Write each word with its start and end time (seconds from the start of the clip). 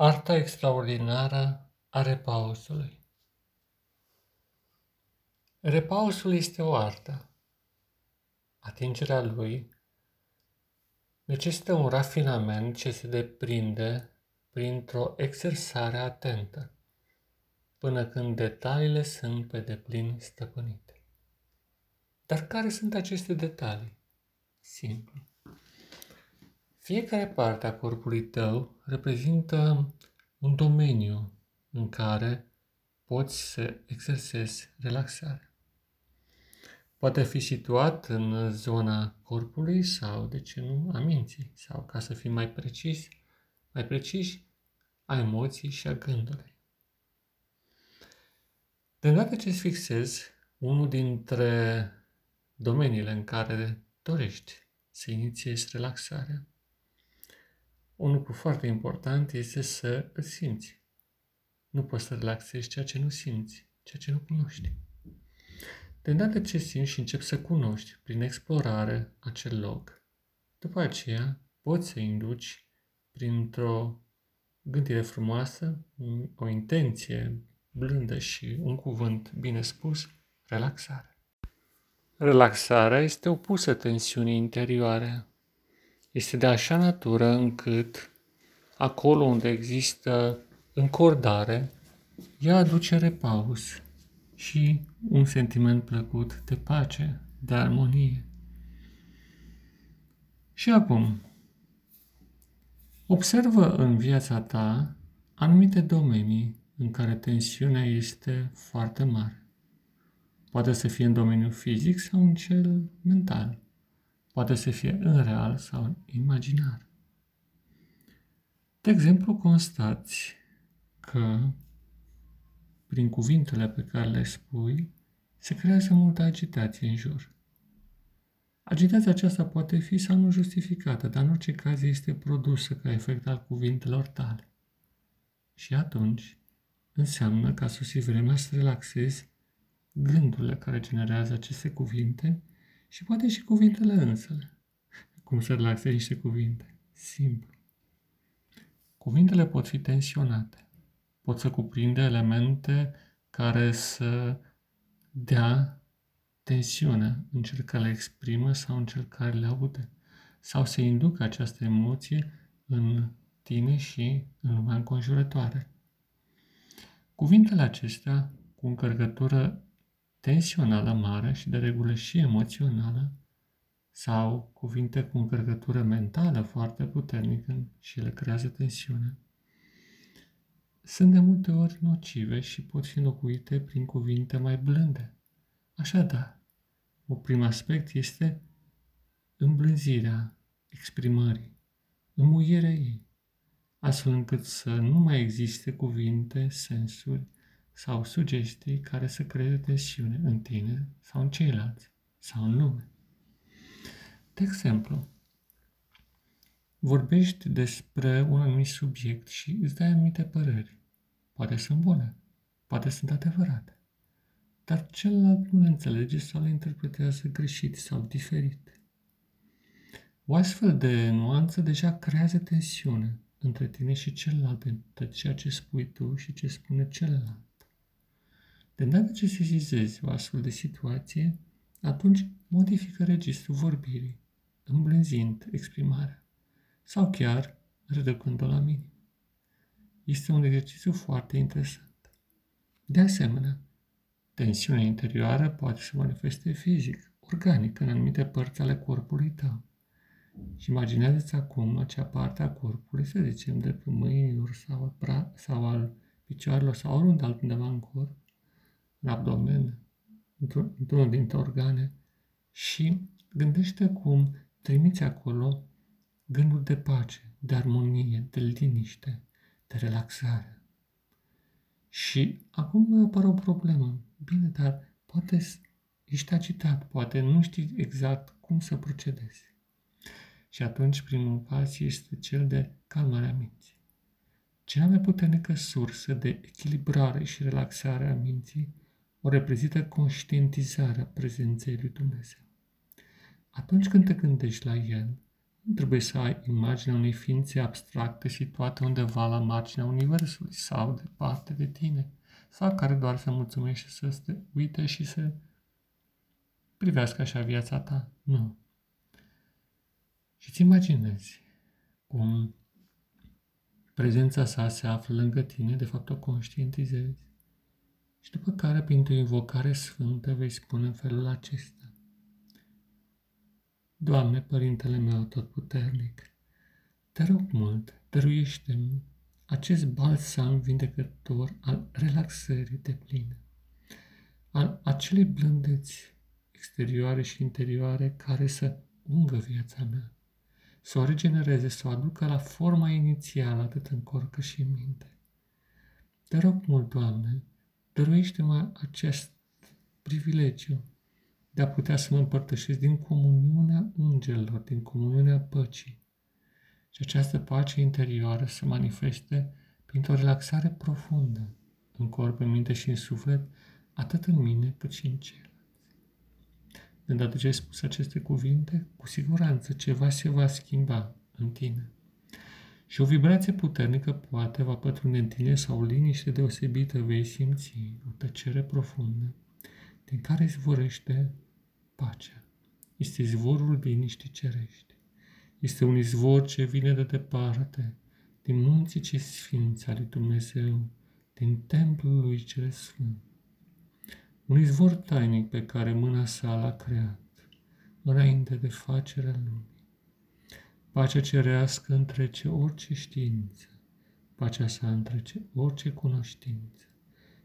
Arta 0.00 0.36
extraordinară 0.36 1.70
a 1.88 2.02
repausului 2.02 2.98
Repausul 5.60 6.34
este 6.34 6.62
o 6.62 6.74
artă. 6.74 7.28
Atingerea 8.58 9.22
lui 9.22 9.68
necesită 11.24 11.72
un 11.72 11.88
rafinament 11.88 12.76
ce 12.76 12.90
se 12.90 13.06
deprinde 13.06 14.10
printr-o 14.50 15.14
exersare 15.16 15.98
atentă, 15.98 16.72
până 17.78 18.06
când 18.06 18.36
detaliile 18.36 19.02
sunt 19.02 19.48
pe 19.48 19.60
deplin 19.60 20.18
stăpânite. 20.18 21.02
Dar 22.26 22.46
care 22.46 22.68
sunt 22.68 22.94
aceste 22.94 23.34
detalii? 23.34 23.98
Simplu. 24.60 25.22
Fiecare 26.88 27.26
parte 27.26 27.66
a 27.66 27.76
corpului 27.76 28.24
tău 28.24 28.80
reprezintă 28.84 29.94
un 30.38 30.54
domeniu 30.54 31.32
în 31.70 31.88
care 31.88 32.46
poți 33.04 33.52
să 33.52 33.80
exersezi 33.86 34.70
relaxarea. 34.78 35.52
Poate 36.96 37.22
fi 37.22 37.40
situat 37.40 38.06
în 38.06 38.50
zona 38.50 39.16
corpului 39.22 39.82
sau, 39.82 40.26
de 40.26 40.40
ce 40.40 40.60
nu, 40.60 40.90
a 40.94 40.98
minții, 40.98 41.52
sau, 41.54 41.84
ca 41.84 42.00
să 42.00 42.14
fim 42.14 42.32
mai 42.32 42.50
precis, 42.50 43.08
mai 43.72 43.86
preciși, 43.86 44.46
a 45.04 45.18
emoții 45.18 45.70
și 45.70 45.88
a 45.88 45.94
gândului. 45.94 46.56
De 48.98 49.08
îndată 49.08 49.36
ce 49.36 49.48
îți 49.48 49.60
fixezi 49.60 50.22
unul 50.58 50.88
dintre 50.88 51.92
domeniile 52.54 53.10
în 53.10 53.24
care 53.24 53.84
dorești 54.02 54.52
să 54.90 55.10
inițiezi 55.10 55.68
relaxarea, 55.72 56.46
un 57.98 58.12
lucru 58.12 58.32
foarte 58.32 58.66
important 58.66 59.32
este 59.32 59.60
să 59.60 60.10
îl 60.12 60.22
simți. 60.22 60.82
Nu 61.68 61.84
poți 61.84 62.04
să 62.04 62.14
relaxezi 62.14 62.68
ceea 62.68 62.84
ce 62.84 62.98
nu 62.98 63.08
simți, 63.08 63.68
ceea 63.82 64.02
ce 64.02 64.10
nu 64.10 64.18
cunoști. 64.18 64.72
De 66.02 66.10
îndată 66.10 66.40
ce 66.40 66.58
simți 66.58 66.90
și 66.90 66.98
începi 66.98 67.24
să 67.24 67.40
cunoști 67.40 68.00
prin 68.02 68.20
explorare 68.20 69.14
acel 69.18 69.60
loc, 69.60 70.02
după 70.58 70.80
aceea 70.80 71.40
poți 71.62 71.88
să 71.88 72.00
induci 72.00 72.68
printr-o 73.10 74.02
gândire 74.62 75.02
frumoasă, 75.02 75.86
o 76.34 76.48
intenție 76.48 77.42
blândă 77.70 78.18
și 78.18 78.56
un 78.60 78.76
cuvânt 78.76 79.32
bine 79.32 79.62
spus, 79.62 80.08
relaxare. 80.44 81.18
Relaxarea 82.16 83.00
este 83.00 83.28
opusă 83.28 83.74
tensiunii 83.74 84.36
interioare 84.36 85.28
este 86.18 86.36
de 86.36 86.46
așa 86.46 86.76
natură 86.76 87.26
încât 87.26 88.10
acolo 88.76 89.24
unde 89.24 89.48
există 89.48 90.38
încordare, 90.72 91.72
ea 92.38 92.56
aduce 92.56 92.96
repaus 92.96 93.82
și 94.34 94.80
un 95.08 95.24
sentiment 95.24 95.82
plăcut 95.84 96.42
de 96.44 96.56
pace, 96.56 97.20
de 97.38 97.54
armonie. 97.54 98.24
Și 100.54 100.70
acum, 100.70 101.20
observă 103.06 103.74
în 103.74 103.96
viața 103.96 104.40
ta 104.40 104.96
anumite 105.34 105.80
domenii 105.80 106.56
în 106.76 106.90
care 106.90 107.14
tensiunea 107.14 107.84
este 107.84 108.50
foarte 108.54 109.04
mare. 109.04 109.46
Poate 110.50 110.72
să 110.72 110.88
fie 110.88 111.04
în 111.04 111.12
domeniul 111.12 111.50
fizic 111.50 111.98
sau 111.98 112.20
în 112.20 112.34
cel 112.34 112.90
mental 113.02 113.58
poate 114.38 114.54
să 114.54 114.70
fie 114.70 114.98
în 115.00 115.22
real 115.22 115.56
sau 115.56 115.84
în 115.84 115.96
imaginar. 116.04 116.86
De 118.80 118.90
exemplu, 118.90 119.36
constați 119.36 120.34
că 121.00 121.52
prin 122.86 123.08
cuvintele 123.08 123.68
pe 123.68 123.82
care 123.82 124.08
le 124.08 124.24
spui, 124.24 124.92
se 125.38 125.54
creează 125.54 125.94
multă 125.94 126.22
agitație 126.22 126.88
în 126.88 126.96
jur. 126.96 127.32
Agitația 128.62 129.10
aceasta 129.10 129.44
poate 129.44 129.78
fi 129.78 129.98
sau 129.98 130.16
nu 130.16 130.30
justificată, 130.30 131.08
dar 131.08 131.24
în 131.24 131.30
orice 131.30 131.52
caz 131.52 131.82
este 131.82 132.14
produsă 132.14 132.74
ca 132.74 132.92
efect 132.92 133.26
al 133.26 133.44
cuvintelor 133.48 134.06
tale. 134.06 134.48
Și 135.54 135.74
atunci 135.74 136.38
înseamnă 136.92 137.54
că 137.54 137.64
a 137.64 137.68
sosit 137.68 138.04
vremea 138.04 138.36
să 138.36 138.56
relaxezi 138.56 139.28
gândurile 139.92 140.56
care 140.56 140.80
generează 140.80 141.32
aceste 141.32 141.70
cuvinte 141.70 142.42
și 142.88 143.04
poate 143.04 143.28
și 143.28 143.44
cuvintele 143.44 143.92
însele. 143.92 144.58
Cum 145.22 145.40
să 145.40 145.54
relaxezi 145.54 145.94
niște 145.94 146.16
cuvinte. 146.16 146.74
Simplu. 146.92 147.50
Cuvintele 148.96 149.46
pot 149.46 149.68
fi 149.68 149.78
tensionate. 149.78 150.68
Pot 151.20 151.38
să 151.38 151.50
cuprinde 151.50 152.00
elemente 152.00 152.94
care 153.30 153.72
să 153.72 154.40
dea 155.10 155.82
tensiune 156.42 157.24
în 157.32 157.42
cel 157.42 157.64
care 157.64 157.82
le 157.82 157.90
exprimă 157.90 158.52
sau 158.52 158.76
în 158.76 158.86
cel 158.86 159.04
care 159.04 159.32
le 159.38 159.46
aude. 159.46 159.88
Sau 160.40 160.64
să 160.64 160.80
inducă 160.80 161.22
această 161.22 161.64
emoție 161.64 162.32
în 162.66 163.10
tine 163.42 163.76
și 163.76 164.26
în 164.40 164.54
lumea 164.54 164.74
înconjurătoare. 164.74 165.70
Cuvintele 167.14 167.62
acestea, 167.62 168.32
cu 168.54 168.66
încărcătură 168.66 169.62
tensională 170.28 170.92
mare 170.92 171.32
și 171.32 171.48
de 171.48 171.58
regulă 171.58 171.94
și 171.94 172.18
emoțională, 172.18 173.12
sau 173.90 174.50
cuvinte 174.52 175.04
cu 175.04 175.18
încărcătură 175.18 175.82
mentală 175.82 176.40
foarte 176.40 176.84
puternică 176.84 177.68
și 177.78 178.00
le 178.00 178.10
creează 178.10 178.48
tensiune, 178.48 179.18
sunt 180.82 181.12
de 181.12 181.18
multe 181.18 181.50
ori 181.50 181.78
nocive 181.80 182.40
și 182.40 182.62
pot 182.62 182.86
fi 182.86 182.98
înlocuite 182.98 183.60
prin 183.60 183.84
cuvinte 183.84 184.36
mai 184.36 184.56
blânde. 184.56 185.14
Așadar, 185.74 186.40
un 187.06 187.16
prim 187.16 187.42
aspect 187.42 187.94
este 187.94 188.42
îmblânzirea 189.36 190.36
exprimării, 190.68 191.56
înmuierea 192.14 192.72
ei, 192.72 193.06
astfel 193.78 194.12
încât 194.12 194.44
să 194.44 194.74
nu 194.74 194.98
mai 194.98 195.20
existe 195.20 195.72
cuvinte, 195.72 196.48
sensuri 196.48 197.28
sau 197.78 198.04
sugestii 198.04 198.80
care 198.80 199.06
să 199.06 199.24
creeze 199.24 199.58
tensiune 199.58 200.20
în 200.22 200.40
tine 200.40 200.88
sau 201.00 201.22
în 201.22 201.30
ceilalți 201.30 201.90
sau 202.18 202.44
în 202.44 202.56
lume. 202.56 202.88
De 204.34 204.42
exemplu, 204.42 205.08
vorbești 206.78 207.48
despre 207.48 208.20
un 208.20 208.40
anumit 208.40 208.66
subiect 208.66 209.28
și 209.28 209.58
îți 209.62 209.74
dai 209.74 209.86
anumite 209.86 210.22
păreri. 210.22 210.76
Poate 211.32 211.56
sunt 211.56 211.80
bune, 211.80 212.16
poate 212.66 212.88
sunt 212.88 213.10
adevărate, 213.10 213.78
dar 214.64 214.86
celălalt 214.90 215.48
nu 215.48 215.60
le 215.60 215.68
înțelege 215.68 216.18
sau 216.18 216.42
le 216.42 216.48
interpretează 216.48 217.28
greșit 217.28 217.76
sau 217.76 218.00
diferit. 218.00 218.80
O 220.24 220.34
astfel 220.34 220.78
de 220.78 221.10
nuanță 221.10 221.60
deja 221.60 221.98
creează 221.98 222.38
tensiune 222.38 223.20
între 223.38 223.68
tine 223.68 223.92
și 223.92 224.12
celălalt, 224.12 224.62
între 224.62 225.08
ceea 225.08 225.34
ce 225.34 225.50
spui 225.50 225.86
tu 225.86 226.16
și 226.16 226.32
ce 226.32 226.46
spune 226.46 226.88
celălalt. 226.88 227.46
De 228.78 228.84
îndată 228.84 229.12
ce 229.12 229.26
sesizezi 229.26 230.04
o 230.04 230.10
astfel 230.10 230.40
de 230.40 230.50
situație, 230.50 231.38
atunci 231.80 232.26
modifică 232.48 233.04
registrul 233.04 233.54
vorbirii, 233.54 234.20
îmblânzind 234.64 235.48
exprimarea 235.50 236.24
sau 236.84 237.10
chiar 237.10 237.58
reducând-o 237.86 238.46
la 238.46 238.58
minim. 238.58 238.92
Este 240.04 240.32
un 240.32 240.42
exercițiu 240.42 240.92
foarte 240.92 241.36
interesant. 241.36 242.10
De 242.84 243.00
asemenea, 243.00 243.60
tensiunea 244.34 244.84
interioară 244.84 245.50
poate 245.50 245.80
să 245.80 245.96
manifeste 245.96 246.52
fizic, 246.52 247.12
organic, 247.20 247.80
în 247.80 247.88
anumite 247.88 248.24
părți 248.24 248.60
ale 248.60 248.76
corpului 248.76 249.30
tău. 249.30 249.62
Și 250.56 250.70
imaginează-ți 250.70 251.34
acum 251.34 251.78
acea 251.78 252.04
parte 252.04 252.42
a 252.42 252.50
corpului, 252.50 253.04
să 253.04 253.20
zicem, 253.20 253.58
de 253.58 253.72
pe 253.72 253.90
mâinilor 253.90 254.52
sau, 254.52 254.96
sau 255.34 255.66
al 255.66 255.92
picioarelor 256.24 256.74
sau 256.74 256.96
oriunde 256.96 257.24
altundeva 257.24 257.68
în 257.68 257.80
corp, 257.80 258.16
în 259.08 259.14
abdomen, 259.14 259.78
într-unul 260.78 261.10
dintre 261.10 261.36
organe 261.36 261.92
și 262.50 263.08
gândește 263.32 263.86
cum 263.86 264.36
trimiți 264.62 265.02
acolo 265.02 265.68
gândul 266.26 266.62
de 266.62 266.76
pace, 266.76 267.36
de 267.38 267.54
armonie, 267.54 268.26
de 268.30 268.40
liniște, 268.40 269.22
de 269.66 269.76
relaxare. 269.76 270.62
Și 271.88 272.46
acum 272.50 272.86
mai 272.88 273.04
apare 273.04 273.26
o 273.26 273.32
problemă. 273.32 274.00
Bine, 274.24 274.46
dar 274.46 274.92
poate 275.06 275.38
ești 276.04 276.34
agitat, 276.34 276.88
poate 276.88 277.20
nu 277.20 277.42
știi 277.42 277.74
exact 277.76 278.34
cum 278.40 278.60
să 278.60 278.76
procedezi. 278.76 279.42
Și 280.48 280.62
atunci 280.62 281.00
primul 281.00 281.38
pas 281.38 281.78
este 281.78 282.16
cel 282.16 282.46
de 282.46 282.72
calmarea 282.86 283.32
minții. 283.32 283.76
Cea 284.64 284.86
mai 284.86 285.00
puternică 285.00 285.54
sursă 285.54 286.14
de 286.14 286.28
echilibrare 286.28 287.24
și 287.24 287.42
relaxare 287.42 288.08
a 288.08 288.14
minții 288.14 288.74
o 288.74 288.87
reprezintă 289.22 289.84
conștientizarea 289.84 291.04
prezenței 291.04 291.76
lui 291.76 291.88
Dumnezeu. 291.88 292.40
Atunci 293.50 293.88
când 293.88 294.04
te 294.04 294.14
gândești 294.14 294.66
la 294.66 294.74
El, 294.74 295.18
Nu 295.68 295.74
trebuie 295.74 296.00
să 296.00 296.18
ai 296.18 296.40
imaginea 296.46 296.98
unei 296.98 297.12
ființe 297.12 297.60
abstracte 297.60 298.28
situate 298.28 298.84
undeva 298.84 299.26
la 299.26 299.38
marginea 299.38 299.86
Universului 299.86 300.52
sau 300.52 300.94
departe 300.94 301.52
de 301.52 301.66
tine, 301.66 302.06
sau 302.48 302.74
care 302.74 302.94
doar 302.94 303.16
se 303.16 303.30
mulțumește 303.30 303.88
să 303.88 304.20
te 304.24 304.36
uite 304.54 304.86
și 304.86 305.04
să 305.04 305.32
privească 306.76 307.22
așa 307.22 307.40
viața 307.40 307.80
ta. 307.80 308.10
Nu. 308.22 308.56
Și 310.36 310.52
ți 310.52 310.62
imaginezi 310.62 311.42
cum 312.06 312.54
prezența 313.94 314.44
sa 314.44 314.68
se 314.68 314.86
află 314.86 315.14
lângă 315.14 315.42
tine, 315.42 315.76
de 315.76 315.84
fapt 315.84 316.10
o 316.10 316.16
conștientizezi, 316.16 317.16
și 318.28 318.34
după 318.34 318.50
care, 318.50 318.82
printr-o 318.82 319.14
invocare 319.14 319.72
sfântă, 319.72 320.34
vei 320.34 320.50
spune 320.50 320.86
în 320.86 320.92
felul 320.92 321.26
acesta. 321.26 321.92
Doamne, 323.96 324.42
Părintele 324.42 324.98
meu 324.98 325.20
Atotputernic, 325.20 326.22
te 327.12 327.24
rog 327.24 327.50
mult, 327.52 328.02
dăruiește-mi 328.10 329.02
acest 329.44 329.86
balsam 329.86 330.60
vindecător 330.60 331.56
al 331.60 331.88
relaxării 331.92 332.78
de 332.78 332.92
pline, 332.92 333.38
al 334.50 334.80
acelei 334.84 335.24
blândeți 335.24 336.14
exterioare 336.50 337.22
și 337.22 337.42
interioare 337.42 338.14
care 338.16 338.46
să 338.46 338.80
ungă 339.02 339.36
viața 339.36 339.84
mea, 339.84 340.12
să 340.80 340.98
o 340.98 341.04
regenereze, 341.04 341.68
să 341.68 341.86
o 341.86 341.90
aducă 341.90 342.26
la 342.26 342.38
forma 342.38 342.90
inițială 342.90 343.62
atât 343.62 343.86
în 343.86 344.02
corp 344.02 344.32
cât 344.32 344.44
și 344.44 344.60
în 344.60 344.70
minte. 344.70 345.18
Te 346.28 346.38
rog 346.38 346.66
mult, 346.66 346.88
Doamne, 346.88 347.42
dăruiește-mă 347.98 348.70
acest 348.74 349.32
privilegiu 350.02 350.84
de 351.50 351.62
a 351.62 351.68
putea 351.68 351.96
să 351.96 352.14
mă 352.14 352.18
împărtășesc 352.18 352.78
din 352.78 352.98
comuniunea 352.98 353.92
îngerilor, 353.96 354.60
din 354.60 354.82
comuniunea 354.82 355.40
păcii. 355.40 356.02
Și 356.90 357.02
această 357.02 357.38
pace 357.38 357.80
interioară 357.80 358.44
se 358.44 358.64
manifeste 358.64 359.52
printr-o 359.86 360.14
relaxare 360.14 360.68
profundă 360.68 361.48
în 361.96 362.08
corp, 362.08 362.40
în 362.40 362.50
minte 362.50 362.72
și 362.72 362.88
în 362.88 362.96
suflet, 362.96 363.48
atât 363.92 364.24
în 364.24 364.38
mine 364.42 364.74
cât 364.78 364.92
și 364.92 365.06
în 365.06 365.16
ceilalți. 365.16 365.52
De 367.04 367.12
îndată 367.12 367.36
ce 367.36 367.46
ai 367.46 367.54
spus 367.54 367.82
aceste 367.82 368.20
cuvinte, 368.20 368.86
cu 368.96 369.06
siguranță 369.06 369.72
ceva 369.72 370.10
se 370.10 370.28
va 370.28 370.46
schimba 370.46 371.14
în 371.36 371.50
tine. 371.50 371.90
Și 372.90 373.00
o 373.00 373.04
vibrație 373.04 373.52
puternică 373.52 374.12
poate 374.12 374.62
va 374.62 374.74
pătrunde 374.74 375.18
în 375.18 375.28
tine 375.28 375.54
sau 375.54 375.80
o 375.80 375.84
liniște 375.84 376.30
deosebită 376.30 377.02
vei 377.02 377.24
simți, 377.24 377.74
o 378.06 378.10
tăcere 378.16 378.62
profundă, 378.62 379.34
din 380.04 380.20
care 380.20 380.46
zvorește 380.46 381.30
pacea. 381.94 382.42
Este 382.96 383.22
izvorul 383.22 383.78
liniștii 383.82 384.30
cerești. 384.30 384.94
Este 385.58 385.84
un 385.84 385.96
izvor 385.96 386.46
ce 386.46 386.64
vine 386.64 386.92
de 386.92 387.02
departe, 387.02 387.94
din 388.42 388.60
munții 388.60 389.00
ce 389.00 389.18
sfinți 389.18 389.88
ale 389.88 390.00
Dumnezeu, 390.00 390.88
din 391.34 391.60
templul 391.66 392.20
lui 392.20 392.38
cel 392.38 392.70
sfânt. 392.70 393.22
Un 394.46 394.60
izvor 394.60 394.94
tainic 394.94 395.48
pe 395.48 395.66
care 395.66 395.92
mâna 395.92 396.24
sa 396.24 396.54
l-a 396.54 396.72
creat, 396.72 397.48
înainte 398.02 398.54
de 398.56 398.68
facerea 398.68 399.40
lumii. 399.44 399.77
Pacea 400.92 401.20
cerească 401.20 401.94
întrece 401.94 402.48
orice 402.48 402.94
știință, 402.94 403.66
pacea 404.34 404.66
sa 404.66 404.90
întrece 404.90 405.40
orice 405.54 405.90
cunoștință. 405.90 406.84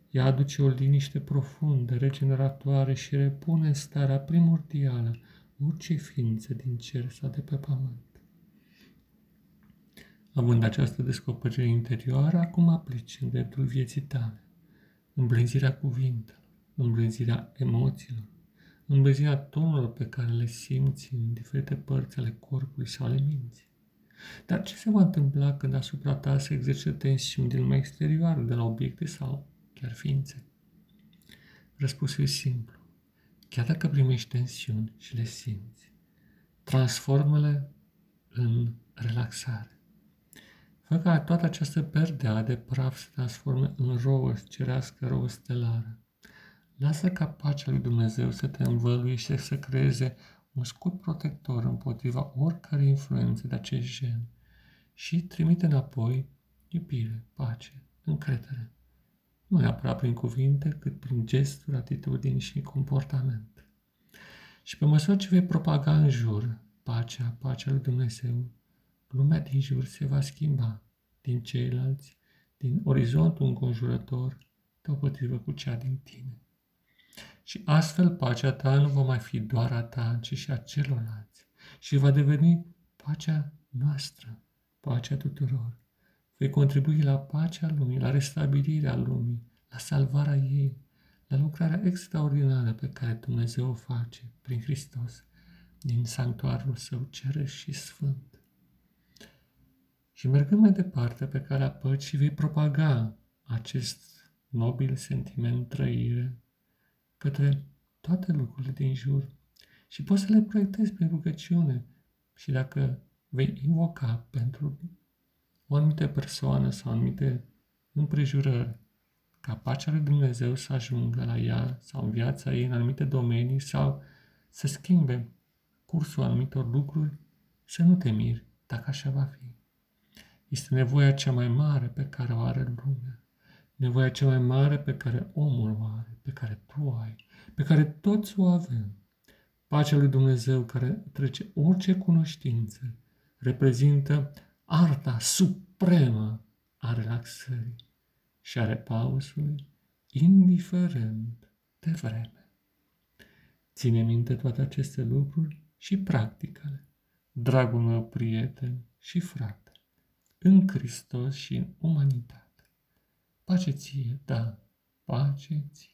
Ea 0.10 0.26
aduce 0.26 0.62
o 0.62 0.68
liniște 0.68 1.20
profundă, 1.20 1.96
regeneratoare 1.96 2.94
și 2.94 3.16
repune 3.16 3.68
în 3.68 3.74
starea 3.74 4.20
primordială 4.20 5.18
orice 5.66 5.94
ființă 5.94 6.54
din 6.54 6.78
cer 6.78 7.10
sau 7.10 7.30
de 7.30 7.42
pe 7.42 7.56
pământ. 7.56 8.22
Având 10.34 10.64
această 10.64 11.02
descoperire 11.02 11.68
interioară, 11.68 12.38
acum 12.38 12.70
aplici 12.70 13.18
în 13.22 13.30
dreptul 13.30 13.64
vieții 13.64 14.02
tale, 14.02 14.44
îmblânzirea 15.14 15.78
cuvintelor, 15.78 16.42
îmblânzirea 16.76 17.52
emoțiilor, 17.58 18.33
îmblânzirea 18.88 19.36
tonurilor 19.36 19.94
pe 19.94 20.06
care 20.06 20.32
le 20.32 20.46
simți 20.46 21.14
în 21.14 21.34
diferite 21.34 21.76
părți 21.76 22.18
ale 22.18 22.36
corpului 22.40 22.88
sau 22.88 23.06
ale 23.06 23.20
minții. 23.28 23.72
Dar 24.46 24.62
ce 24.62 24.76
se 24.76 24.90
va 24.90 25.02
întâmpla 25.02 25.58
când 25.58 25.74
asupra 25.74 26.16
ta 26.16 26.38
se 26.38 26.54
exerce 26.54 26.92
tensiuni 26.92 27.50
din 27.50 27.60
lumea 27.60 27.78
exterioară, 27.78 28.42
de 28.42 28.54
la 28.54 28.64
obiecte 28.64 29.06
sau 29.06 29.48
chiar 29.74 29.94
ființe? 29.94 30.44
Răspunsul 31.76 32.24
e 32.24 32.28
simplu. 32.28 32.80
Chiar 33.50 33.66
dacă 33.66 33.88
primești 33.88 34.30
tensiuni 34.30 34.94
și 34.98 35.16
le 35.16 35.24
simți, 35.24 35.92
transformă-le 36.64 37.72
în 38.30 38.74
relaxare. 38.94 39.80
Fă 40.82 41.00
ca 41.00 41.20
toată 41.20 41.46
această 41.46 41.82
perdea 41.82 42.44
de 42.44 42.58
praf 42.58 42.98
să 42.98 43.08
transforme 43.14 43.74
în 43.76 43.98
rouă 43.98 44.34
cerească, 44.50 45.08
rouă 45.08 45.28
stelară. 45.28 46.03
Lasă 46.84 47.12
ca 47.12 47.28
pacea 47.28 47.72
lui 47.72 47.80
Dumnezeu 47.80 48.32
să 48.32 48.48
te 48.48 48.64
învăluie 48.64 49.16
și 49.16 49.38
să 49.38 49.60
creeze 49.60 50.16
un 50.52 50.64
scut 50.64 51.00
protector 51.00 51.64
împotriva 51.64 52.34
oricare 52.36 52.86
influențe 52.86 53.48
de 53.48 53.56
acest 53.56 54.00
gen 54.00 54.22
și 54.94 55.22
trimite 55.22 55.66
înapoi 55.66 56.30
iubire, 56.68 57.26
pace, 57.34 57.84
încredere 58.04 58.72
nu 59.48 59.60
neapărat 59.60 59.98
prin 59.98 60.14
cuvinte, 60.14 60.70
cât 60.80 61.00
prin 61.00 61.26
gesturi, 61.26 61.78
atitudini 61.78 62.40
și 62.40 62.62
comportament. 62.62 63.68
Și 64.64 64.78
pe 64.78 64.86
măsură 64.86 65.18
ce 65.18 65.28
vei 65.28 65.44
propaga 65.44 65.98
în 65.98 66.10
jur 66.10 66.60
pacea, 66.84 67.38
pacea 67.40 67.72
lui 67.72 67.80
Dumnezeu, 67.80 68.52
lumea 69.08 69.40
din 69.40 69.62
jur 69.62 69.86
se 69.86 70.06
va 70.06 70.22
schimba 70.22 70.82
din 71.22 71.42
ceilalți, 71.42 72.18
din 72.58 72.82
orizontul 72.84 73.46
înconjurător, 73.46 74.38
deopotrivă 74.82 75.38
cu 75.38 75.52
cea 75.52 75.76
din 75.76 75.98
tine. 76.04 76.43
Și 77.44 77.62
astfel 77.66 78.10
pacea 78.10 78.52
ta 78.52 78.76
nu 78.76 78.88
va 78.88 79.02
mai 79.02 79.20
fi 79.20 79.40
doar 79.40 79.72
a 79.72 79.82
ta, 79.82 80.18
ci 80.22 80.38
și 80.38 80.52
a 80.52 80.58
celorlalți, 80.58 81.48
și 81.80 81.98
va 81.98 82.12
deveni 82.12 82.66
pacea 82.96 83.54
noastră, 83.70 84.42
pacea 84.80 85.18
tuturor 85.18 85.82
vei 86.44 86.52
contribui 86.52 87.02
la 87.02 87.20
pacea 87.20 87.74
lumii, 87.78 88.00
la 88.00 88.12
restabilirea 88.12 88.96
lumii, 88.96 89.44
la 89.70 89.78
salvarea 89.78 90.36
ei, 90.36 90.78
la 91.28 91.38
lucrarea 91.38 91.82
extraordinară 91.84 92.74
pe 92.74 92.90
care 92.90 93.14
Dumnezeu 93.14 93.70
o 93.70 93.74
face 93.74 94.32
prin 94.42 94.62
Hristos 94.62 95.26
din 95.80 96.06
sanctuarul 96.06 96.76
său 96.76 97.08
ceresc 97.10 97.54
și 97.54 97.72
sfânt. 97.72 98.42
Și 100.12 100.28
mergând 100.28 100.62
mai 100.62 100.72
departe 100.72 101.26
pe 101.26 101.42
calea 101.42 101.72
păcii, 101.72 102.18
vei 102.18 102.32
propaga 102.32 103.18
acest 103.44 104.32
nobil 104.48 104.96
sentiment 104.96 105.68
trăire 105.70 106.38
către 107.24 107.64
toate 108.00 108.32
lucrurile 108.32 108.72
din 108.72 108.94
jur 108.94 109.28
și 109.88 110.04
poți 110.04 110.22
să 110.22 110.34
le 110.34 110.42
proiectezi 110.42 110.94
prin 110.94 111.08
rugăciune 111.08 111.86
și 112.34 112.52
dacă 112.52 113.00
vei 113.30 113.60
invoca 113.64 114.28
pentru 114.30 114.80
o 115.68 115.76
anumită 115.76 116.08
persoană 116.08 116.70
sau 116.70 116.92
anumite 116.92 117.44
împrejurări, 117.92 118.76
ca 119.40 119.56
pacea 119.56 119.92
lui 119.92 120.00
Dumnezeu 120.00 120.56
să 120.56 120.74
ajungă 120.74 121.26
la 121.26 121.38
ea 121.38 121.78
sau 121.82 122.04
în 122.04 122.12
viața 122.12 122.54
ei 122.54 122.66
în 122.66 122.72
anumite 122.72 123.04
domenii 123.04 123.60
sau 123.60 124.04
să 124.50 124.68
schimbe 124.68 125.30
cursul 125.86 126.24
anumitor 126.24 126.72
lucruri, 126.72 127.18
să 127.66 127.84
nu 127.84 127.96
te 127.96 128.12
miri 128.12 128.46
dacă 128.66 128.84
așa 128.88 129.10
va 129.10 129.24
fi. 129.24 129.56
Este 130.48 130.74
nevoia 130.74 131.12
cea 131.12 131.32
mai 131.32 131.48
mare 131.48 131.88
pe 131.88 132.06
care 132.06 132.34
o 132.34 132.40
are 132.40 132.74
lumea, 132.84 133.23
nevoia 133.84 134.10
cea 134.10 134.26
mai 134.26 134.40
mare 134.40 134.80
pe 134.80 134.98
care 134.98 135.30
omul 135.34 135.78
o 135.80 135.84
are, 135.84 136.18
pe 136.22 136.32
care 136.32 136.64
tu 136.68 136.90
ai, 136.90 137.16
pe 137.54 137.64
care 137.64 137.84
toți 137.84 138.40
o 138.40 138.46
avem. 138.46 138.98
Pacea 139.68 139.98
lui 139.98 140.08
Dumnezeu 140.08 140.64
care 140.64 141.04
trece 141.12 141.52
orice 141.54 141.96
cunoștință 141.96 142.96
reprezintă 143.38 144.34
arta 144.66 145.20
supremă 145.20 146.46
a 146.78 146.94
relaxării 146.94 147.76
și 148.42 148.60
a 148.60 148.66
repausului, 148.66 149.68
indiferent 150.12 151.50
de 151.80 151.92
vreme. 151.92 152.50
Ține 153.74 154.02
minte 154.04 154.36
toate 154.36 154.62
aceste 154.62 155.04
lucruri 155.04 155.62
și 155.78 155.98
practicale, 155.98 156.88
dragul 157.32 157.82
meu 157.82 158.06
prieten 158.06 158.86
și 159.00 159.20
frate, 159.20 159.72
în 160.38 160.68
Hristos 160.68 161.36
și 161.36 161.56
în 161.56 161.68
umanitate. 161.80 162.43
Pace 163.54 163.72
ție, 163.72 164.20
da, 164.26 164.58
pace 165.06 165.70
ție. 165.72 165.93